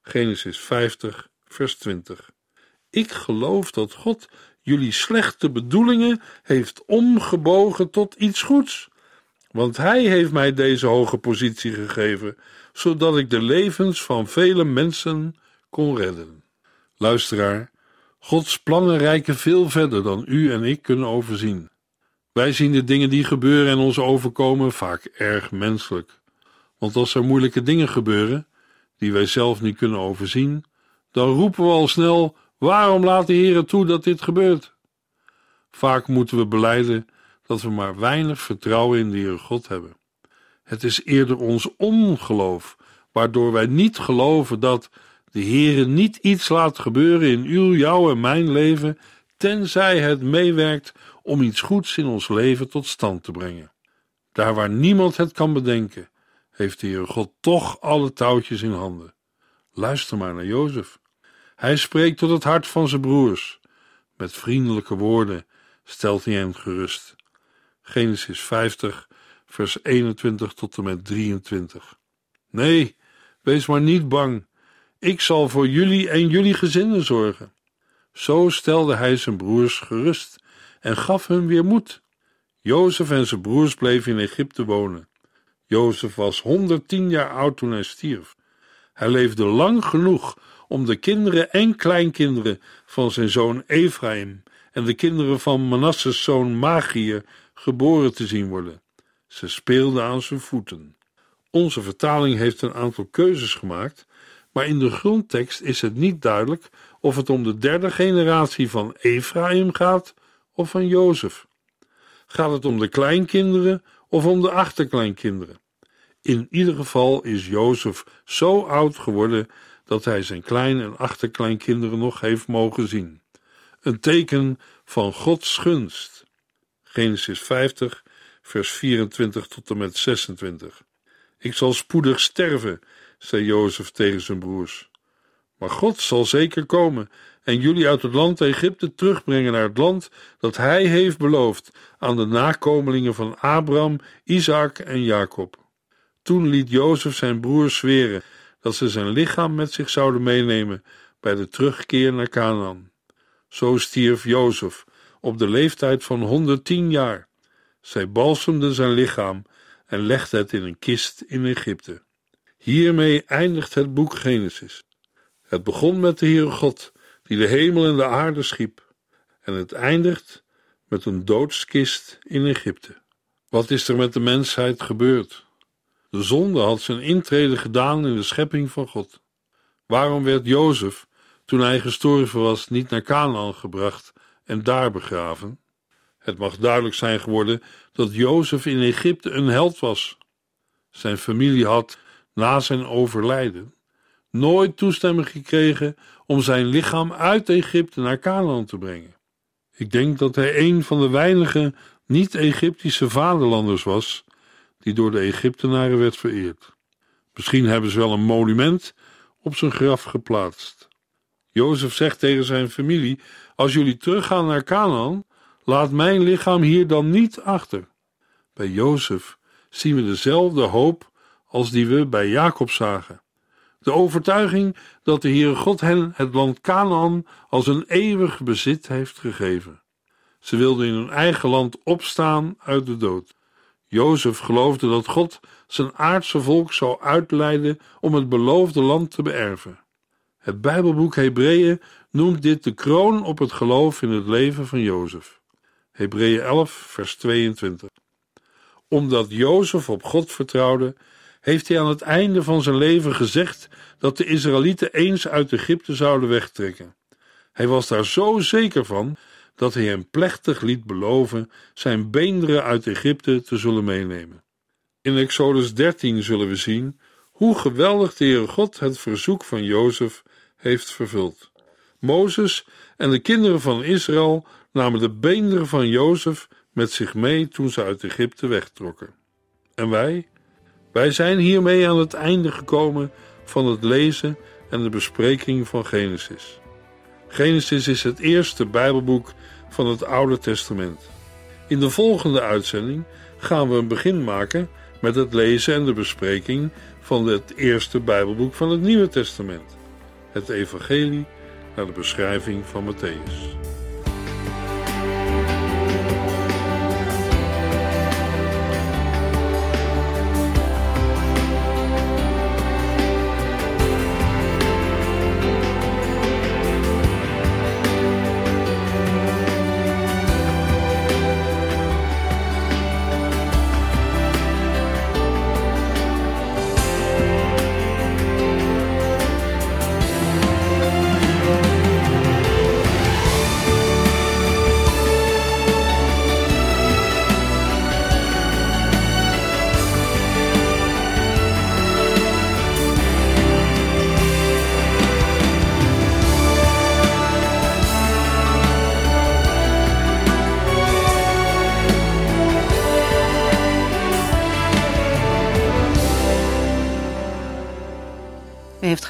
Genesis 0.00 0.58
50, 0.58 1.28
vers 1.44 1.74
20. 1.74 2.30
Ik 2.90 3.10
geloof 3.10 3.70
dat 3.70 3.92
God 3.92 4.28
jullie 4.60 4.92
slechte 4.92 5.50
bedoelingen 5.50 6.20
heeft 6.42 6.84
omgebogen 6.86 7.90
tot 7.90 8.14
iets 8.14 8.42
goeds. 8.42 8.88
Want 9.50 9.76
Hij 9.76 10.02
heeft 10.02 10.32
mij 10.32 10.54
deze 10.54 10.86
hoge 10.86 11.18
positie 11.18 11.72
gegeven, 11.72 12.36
zodat 12.72 13.16
ik 13.16 13.30
de 13.30 13.42
levens 13.42 14.02
van 14.02 14.28
vele 14.28 14.64
mensen 14.64 15.34
kon 15.70 15.96
redden. 15.96 16.44
Luisteraar, 16.96 17.70
Gods 18.18 18.58
plannen 18.58 18.98
reiken 18.98 19.36
veel 19.36 19.70
verder 19.70 20.02
dan 20.02 20.24
u 20.28 20.52
en 20.52 20.64
ik 20.64 20.82
kunnen 20.82 21.08
overzien. 21.08 21.71
Wij 22.32 22.52
zien 22.52 22.72
de 22.72 22.84
dingen 22.84 23.10
die 23.10 23.24
gebeuren 23.24 23.72
en 23.72 23.78
ons 23.78 23.98
overkomen 23.98 24.72
vaak 24.72 25.04
erg 25.04 25.50
menselijk. 25.50 26.20
Want 26.78 26.96
als 26.96 27.14
er 27.14 27.24
moeilijke 27.24 27.62
dingen 27.62 27.88
gebeuren, 27.88 28.46
die 28.98 29.12
wij 29.12 29.26
zelf 29.26 29.60
niet 29.60 29.76
kunnen 29.76 29.98
overzien, 29.98 30.64
dan 31.10 31.28
roepen 31.28 31.64
we 31.64 31.70
al 31.70 31.88
snel: 31.88 32.36
waarom 32.58 33.04
laat 33.04 33.26
de 33.26 33.32
Heer 33.32 33.64
toe 33.64 33.86
dat 33.86 34.04
dit 34.04 34.22
gebeurt? 34.22 34.74
Vaak 35.70 36.08
moeten 36.08 36.36
we 36.36 36.46
beleiden 36.46 37.08
dat 37.46 37.62
we 37.62 37.70
maar 37.70 37.98
weinig 37.98 38.40
vertrouwen 38.40 38.98
in 38.98 39.10
de 39.10 39.18
Heer 39.18 39.38
God 39.38 39.68
hebben. 39.68 39.96
Het 40.62 40.84
is 40.84 41.04
eerder 41.04 41.36
ons 41.36 41.68
ongeloof, 41.76 42.76
waardoor 43.12 43.52
wij 43.52 43.66
niet 43.66 43.98
geloven 43.98 44.60
dat 44.60 44.90
de 45.30 45.40
Heer 45.40 45.86
niet 45.86 46.16
iets 46.16 46.48
laat 46.48 46.78
gebeuren 46.78 47.28
in 47.28 47.44
uw, 47.44 47.74
jouw 47.74 48.10
en 48.10 48.20
mijn 48.20 48.52
leven, 48.52 48.98
tenzij 49.36 49.98
het 49.98 50.22
meewerkt 50.22 50.92
om 51.22 51.42
iets 51.42 51.60
goeds 51.60 51.96
in 51.96 52.06
ons 52.06 52.28
leven 52.28 52.68
tot 52.68 52.86
stand 52.86 53.22
te 53.22 53.30
brengen. 53.30 53.72
Daar 54.32 54.54
waar 54.54 54.70
niemand 54.70 55.16
het 55.16 55.32
kan 55.32 55.52
bedenken, 55.52 56.10
heeft 56.50 56.80
de 56.80 56.86
Heer 56.86 57.06
God 57.06 57.32
toch 57.40 57.80
alle 57.80 58.12
touwtjes 58.12 58.62
in 58.62 58.72
handen. 58.72 59.14
Luister 59.72 60.16
maar 60.16 60.34
naar 60.34 60.44
Jozef. 60.44 60.98
Hij 61.54 61.76
spreekt 61.76 62.18
tot 62.18 62.30
het 62.30 62.44
hart 62.44 62.66
van 62.66 62.88
zijn 62.88 63.00
broers. 63.00 63.60
Met 64.16 64.32
vriendelijke 64.32 64.94
woorden 64.94 65.46
stelt 65.84 66.24
hij 66.24 66.34
hen 66.34 66.54
gerust. 66.54 67.16
Genesis 67.82 68.40
50, 68.40 69.08
vers 69.46 69.78
21 69.82 70.52
tot 70.52 70.76
en 70.76 70.84
met 70.84 71.04
23. 71.04 71.98
Nee, 72.50 72.96
wees 73.40 73.66
maar 73.66 73.80
niet 73.80 74.08
bang. 74.08 74.46
Ik 74.98 75.20
zal 75.20 75.48
voor 75.48 75.68
jullie 75.68 76.10
en 76.10 76.28
jullie 76.28 76.54
gezinnen 76.54 77.04
zorgen. 77.04 77.52
Zo 78.12 78.48
stelde 78.48 78.94
hij 78.94 79.16
zijn 79.16 79.36
broers 79.36 79.78
gerust 79.78 80.41
en 80.82 80.96
gaf 80.96 81.26
hun 81.26 81.46
weer 81.46 81.64
moed. 81.64 82.02
Jozef 82.60 83.10
en 83.10 83.26
zijn 83.26 83.40
broers 83.40 83.74
bleven 83.74 84.12
in 84.12 84.18
Egypte 84.18 84.64
wonen. 84.64 85.08
Jozef 85.66 86.14
was 86.14 86.42
110 86.42 87.10
jaar 87.10 87.30
oud 87.30 87.56
toen 87.56 87.70
hij 87.70 87.82
stierf. 87.82 88.36
Hij 88.92 89.08
leefde 89.08 89.44
lang 89.44 89.84
genoeg 89.84 90.38
om 90.68 90.84
de 90.86 90.96
kinderen 90.96 91.50
en 91.50 91.76
kleinkinderen 91.76 92.60
van 92.86 93.10
zijn 93.10 93.28
zoon 93.28 93.62
Ephraim 93.66 94.42
en 94.72 94.84
de 94.84 94.94
kinderen 94.94 95.40
van 95.40 95.68
Manasses 95.68 96.22
zoon 96.22 96.58
Magier 96.58 97.24
geboren 97.54 98.14
te 98.14 98.26
zien 98.26 98.48
worden. 98.48 98.80
Ze 99.26 99.48
speelden 99.48 100.04
aan 100.04 100.22
zijn 100.22 100.40
voeten. 100.40 100.96
Onze 101.50 101.82
vertaling 101.82 102.38
heeft 102.38 102.62
een 102.62 102.74
aantal 102.74 103.04
keuzes 103.04 103.54
gemaakt, 103.54 104.06
maar 104.52 104.66
in 104.66 104.78
de 104.78 104.90
grondtekst 104.90 105.60
is 105.60 105.80
het 105.80 105.94
niet 105.94 106.22
duidelijk 106.22 106.68
of 107.00 107.16
het 107.16 107.30
om 107.30 107.42
de 107.42 107.58
derde 107.58 107.90
generatie 107.90 108.70
van 108.70 108.94
Ephraim 109.00 109.72
gaat 109.74 110.14
of 110.52 110.70
van 110.70 110.86
Jozef. 110.86 111.46
Gaat 112.26 112.52
het 112.52 112.64
om 112.64 112.78
de 112.78 112.88
kleinkinderen 112.88 113.84
of 114.08 114.26
om 114.26 114.40
de 114.40 114.50
achterkleinkinderen? 114.50 115.60
In 116.22 116.46
ieder 116.50 116.74
geval 116.74 117.22
is 117.22 117.46
Jozef 117.46 118.04
zo 118.24 118.62
oud 118.62 118.98
geworden 118.98 119.48
dat 119.84 120.04
hij 120.04 120.22
zijn 120.22 120.42
klein- 120.42 120.80
en 120.80 120.96
achterkleinkinderen 120.96 121.98
nog 121.98 122.20
heeft 122.20 122.46
mogen 122.46 122.88
zien. 122.88 123.20
Een 123.80 124.00
teken 124.00 124.58
van 124.84 125.12
Gods 125.12 125.56
gunst. 125.56 126.24
Genesis 126.82 127.40
50, 127.40 128.02
vers 128.42 128.70
24 128.70 129.46
tot 129.46 129.70
en 129.70 129.76
met 129.76 129.96
26. 129.96 130.82
Ik 131.38 131.54
zal 131.54 131.72
spoedig 131.72 132.20
sterven, 132.20 132.80
zei 133.18 133.44
Jozef 133.44 133.90
tegen 133.90 134.20
zijn 134.20 134.38
broers. 134.38 134.90
Maar 135.56 135.70
God 135.70 136.00
zal 136.00 136.24
zeker 136.24 136.66
komen 136.66 137.10
en 137.42 137.60
jullie 137.60 137.88
uit 137.88 138.02
het 138.02 138.12
land 138.12 138.40
Egypte 138.40 138.94
terugbrengen 138.94 139.52
naar 139.52 139.62
het 139.62 139.78
land 139.78 140.10
dat 140.38 140.56
hij 140.56 140.84
heeft 140.84 141.18
beloofd 141.18 141.70
aan 141.98 142.16
de 142.16 142.26
nakomelingen 142.26 143.14
van 143.14 143.38
Abraham, 143.38 143.98
Isaac 144.24 144.78
en 144.78 145.02
Jacob. 145.02 145.56
Toen 146.22 146.48
liet 146.48 146.70
Jozef 146.70 147.16
zijn 147.16 147.40
broers 147.40 147.76
zweren 147.76 148.22
dat 148.60 148.74
ze 148.74 148.88
zijn 148.88 149.08
lichaam 149.08 149.54
met 149.54 149.72
zich 149.72 149.90
zouden 149.90 150.22
meenemen 150.22 150.84
bij 151.20 151.34
de 151.34 151.48
terugkeer 151.48 152.12
naar 152.12 152.28
Canaan. 152.28 152.90
Zo 153.48 153.78
stierf 153.78 154.24
Jozef 154.24 154.84
op 155.20 155.38
de 155.38 155.48
leeftijd 155.48 156.04
van 156.04 156.22
110 156.22 156.90
jaar. 156.90 157.28
Zij 157.80 158.10
balsemden 158.10 158.74
zijn 158.74 158.90
lichaam 158.90 159.42
en 159.86 160.00
legden 160.00 160.40
het 160.40 160.52
in 160.52 160.62
een 160.62 160.78
kist 160.78 161.20
in 161.26 161.46
Egypte. 161.46 162.02
Hiermee 162.58 163.24
eindigt 163.24 163.74
het 163.74 163.94
boek 163.94 164.14
Genesis. 164.14 164.82
Het 165.42 165.64
begon 165.64 166.00
met 166.00 166.18
de 166.18 166.26
Heere 166.26 166.50
God, 166.50 166.92
die 167.32 167.40
de 167.40 167.46
hemel 167.46 167.86
en 167.86 167.96
de 167.96 168.06
aarde 168.06 168.42
schiep, 168.42 168.94
en 169.40 169.54
het 169.54 169.72
eindigt 169.72 170.44
met 170.88 171.04
een 171.04 171.24
doodskist 171.24 172.18
in 172.22 172.46
Egypte. 172.46 173.02
Wat 173.48 173.70
is 173.70 173.88
er 173.88 173.96
met 173.96 174.12
de 174.12 174.20
mensheid 174.20 174.82
gebeurd? 174.82 175.46
De 176.10 176.22
zonde 176.22 176.60
had 176.60 176.80
zijn 176.80 177.00
intrede 177.00 177.56
gedaan 177.56 178.06
in 178.06 178.16
de 178.16 178.22
schepping 178.22 178.70
van 178.70 178.88
God. 178.88 179.20
Waarom 179.86 180.24
werd 180.24 180.46
Jozef, 180.46 181.06
toen 181.44 181.60
hij 181.60 181.80
gestorven 181.80 182.40
was, 182.40 182.68
niet 182.68 182.90
naar 182.90 183.02
Canaan 183.02 183.54
gebracht 183.54 184.12
en 184.44 184.62
daar 184.62 184.90
begraven? 184.90 185.60
Het 186.18 186.38
mag 186.38 186.56
duidelijk 186.56 186.94
zijn 186.94 187.20
geworden 187.20 187.62
dat 187.92 188.14
Jozef 188.14 188.66
in 188.66 188.80
Egypte 188.80 189.30
een 189.30 189.48
held 189.48 189.78
was. 189.78 190.18
Zijn 190.90 191.18
familie 191.18 191.66
had, 191.66 191.98
na 192.34 192.60
zijn 192.60 192.86
overlijden, 192.86 193.74
nooit 194.30 194.76
toestemming 194.76 195.28
gekregen 195.28 195.96
om 196.32 196.42
zijn 196.42 196.66
lichaam 196.66 197.12
uit 197.12 197.48
Egypte 197.48 198.00
naar 198.00 198.18
Canaan 198.18 198.64
te 198.64 198.78
brengen. 198.78 199.14
Ik 199.74 199.90
denk 199.90 200.18
dat 200.18 200.34
hij 200.34 200.58
een 200.58 200.84
van 200.84 201.00
de 201.00 201.08
weinige 201.08 201.74
niet-Egyptische 202.06 203.10
vaderlanders 203.10 203.82
was 203.82 204.24
die 204.78 204.94
door 204.94 205.10
de 205.10 205.18
Egyptenaren 205.18 205.98
werd 205.98 206.16
vereerd. 206.16 206.72
Misschien 207.34 207.64
hebben 207.64 207.90
ze 207.90 207.98
wel 207.98 208.12
een 208.12 208.24
monument 208.24 208.94
op 209.40 209.56
zijn 209.56 209.72
graf 209.72 210.02
geplaatst. 210.02 210.88
Jozef 211.50 211.94
zegt 211.94 212.18
tegen 212.18 212.44
zijn 212.44 212.70
familie: 212.70 213.18
Als 213.54 213.72
jullie 213.72 213.96
teruggaan 213.96 214.46
naar 214.46 214.64
Canaan, 214.64 215.24
laat 215.64 215.90
mijn 215.90 216.22
lichaam 216.22 216.62
hier 216.62 216.86
dan 216.86 217.10
niet 217.10 217.40
achter. 217.40 217.88
Bij 218.54 218.68
Jozef 218.68 219.38
zien 219.70 219.94
we 219.94 220.04
dezelfde 220.04 220.62
hoop 220.62 221.10
als 221.46 221.70
die 221.70 221.86
we 221.86 222.06
bij 222.06 222.28
Jacob 222.28 222.70
zagen. 222.70 223.22
De 223.82 223.92
overtuiging 223.92 224.76
dat 225.02 225.22
de 225.22 225.28
Heere 225.28 225.54
God 225.54 225.80
hen 225.80 226.12
het 226.14 226.34
land 226.34 226.60
Canaan 226.60 227.26
als 227.48 227.66
een 227.66 227.84
eeuwig 227.86 228.40
bezit 228.40 228.88
heeft 228.88 229.18
gegeven. 229.18 229.82
Ze 230.40 230.56
wilden 230.56 230.86
in 230.86 230.94
hun 230.94 231.10
eigen 231.10 231.48
land 231.48 231.78
opstaan 231.84 232.56
uit 232.58 232.86
de 232.86 232.96
dood. 232.96 233.34
Jozef 233.86 234.38
geloofde 234.38 234.88
dat 234.88 235.06
God 235.06 235.40
zijn 235.66 235.96
aardse 235.96 236.40
volk 236.40 236.72
zou 236.72 237.00
uitleiden 237.00 237.78
om 238.00 238.14
het 238.14 238.28
beloofde 238.28 238.82
land 238.82 239.10
te 239.10 239.22
beërven. 239.22 239.78
Het 240.38 240.60
Bijbelboek 240.60 241.14
Hebreeën 241.14 241.80
noemt 242.10 242.42
dit 242.42 242.64
de 242.64 242.72
kroon 242.72 243.24
op 243.24 243.38
het 243.38 243.52
geloof 243.52 244.02
in 244.02 244.10
het 244.10 244.26
leven 244.26 244.66
van 244.66 244.80
Jozef. 244.80 245.40
Hebreeën 245.92 246.40
11, 246.40 246.70
vers 246.70 247.16
22. 247.16 247.88
Omdat 248.88 249.26
Jozef 249.30 249.88
op 249.88 250.02
God 250.02 250.32
vertrouwde, 250.32 250.94
heeft 251.42 251.68
hij 251.68 251.80
aan 251.80 251.88
het 251.88 252.00
einde 252.00 252.42
van 252.42 252.62
zijn 252.62 252.76
leven 252.76 253.14
gezegd 253.14 253.68
dat 253.98 254.16
de 254.16 254.24
Israëlieten 254.24 254.92
eens 254.92 255.28
uit 255.28 255.52
Egypte 255.52 255.94
zouden 255.94 256.28
wegtrekken. 256.28 256.94
Hij 257.52 257.66
was 257.66 257.88
daar 257.88 258.06
zo 258.06 258.38
zeker 258.38 258.84
van 258.84 259.16
dat 259.54 259.74
hij 259.74 259.84
hem 259.84 260.08
plechtig 260.10 260.60
liet 260.60 260.84
beloven 260.84 261.50
zijn 261.74 262.10
beenderen 262.10 262.62
uit 262.62 262.86
Egypte 262.86 263.42
te 263.42 263.56
zullen 263.56 263.84
meenemen. 263.84 264.42
In 265.00 265.16
Exodus 265.16 265.74
13 265.74 266.22
zullen 266.22 266.48
we 266.48 266.56
zien 266.56 267.00
hoe 267.30 267.58
geweldig 267.58 268.14
de 268.14 268.24
Heere 268.24 268.46
God 268.46 268.78
het 268.78 268.98
verzoek 268.98 269.44
van 269.44 269.64
Jozef 269.64 270.22
heeft 270.56 270.92
vervuld. 270.92 271.50
Mozes 271.98 272.66
en 272.96 273.10
de 273.10 273.18
kinderen 273.18 273.60
van 273.60 273.84
Israël 273.84 274.46
namen 274.72 275.00
de 275.00 275.10
beenderen 275.10 275.66
van 275.66 275.88
Jozef 275.88 276.48
met 276.72 276.90
zich 276.90 277.14
mee 277.14 277.48
toen 277.48 277.70
ze 277.70 277.82
uit 277.82 278.04
Egypte 278.04 278.46
wegtrokken. 278.46 279.14
En 279.74 279.88
wij? 279.88 280.26
Wij 280.92 281.10
zijn 281.10 281.38
hiermee 281.38 281.88
aan 281.88 281.98
het 281.98 282.14
einde 282.14 282.52
gekomen 282.52 283.10
van 283.44 283.66
het 283.66 283.84
lezen 283.84 284.36
en 284.70 284.82
de 284.82 284.88
bespreking 284.88 285.68
van 285.68 285.86
Genesis. 285.86 286.60
Genesis 287.28 287.88
is 287.88 288.02
het 288.02 288.18
eerste 288.18 288.66
Bijbelboek 288.66 289.32
van 289.68 289.86
het 289.86 290.04
Oude 290.04 290.38
Testament. 290.38 291.10
In 291.68 291.80
de 291.80 291.90
volgende 291.90 292.40
uitzending 292.40 293.04
gaan 293.36 293.68
we 293.68 293.76
een 293.76 293.88
begin 293.88 294.24
maken 294.24 294.68
met 295.00 295.14
het 295.14 295.34
lezen 295.34 295.74
en 295.74 295.84
de 295.84 295.92
bespreking 295.92 296.70
van 297.00 297.26
het 297.26 297.52
eerste 297.56 298.00
Bijbelboek 298.00 298.54
van 298.54 298.70
het 298.70 298.80
Nieuwe 298.80 299.08
Testament, 299.08 299.76
het 300.32 300.48
Evangelie 300.48 301.26
naar 301.76 301.86
de 301.86 301.92
beschrijving 301.92 302.66
van 302.66 302.94
Matthäus. 302.94 303.56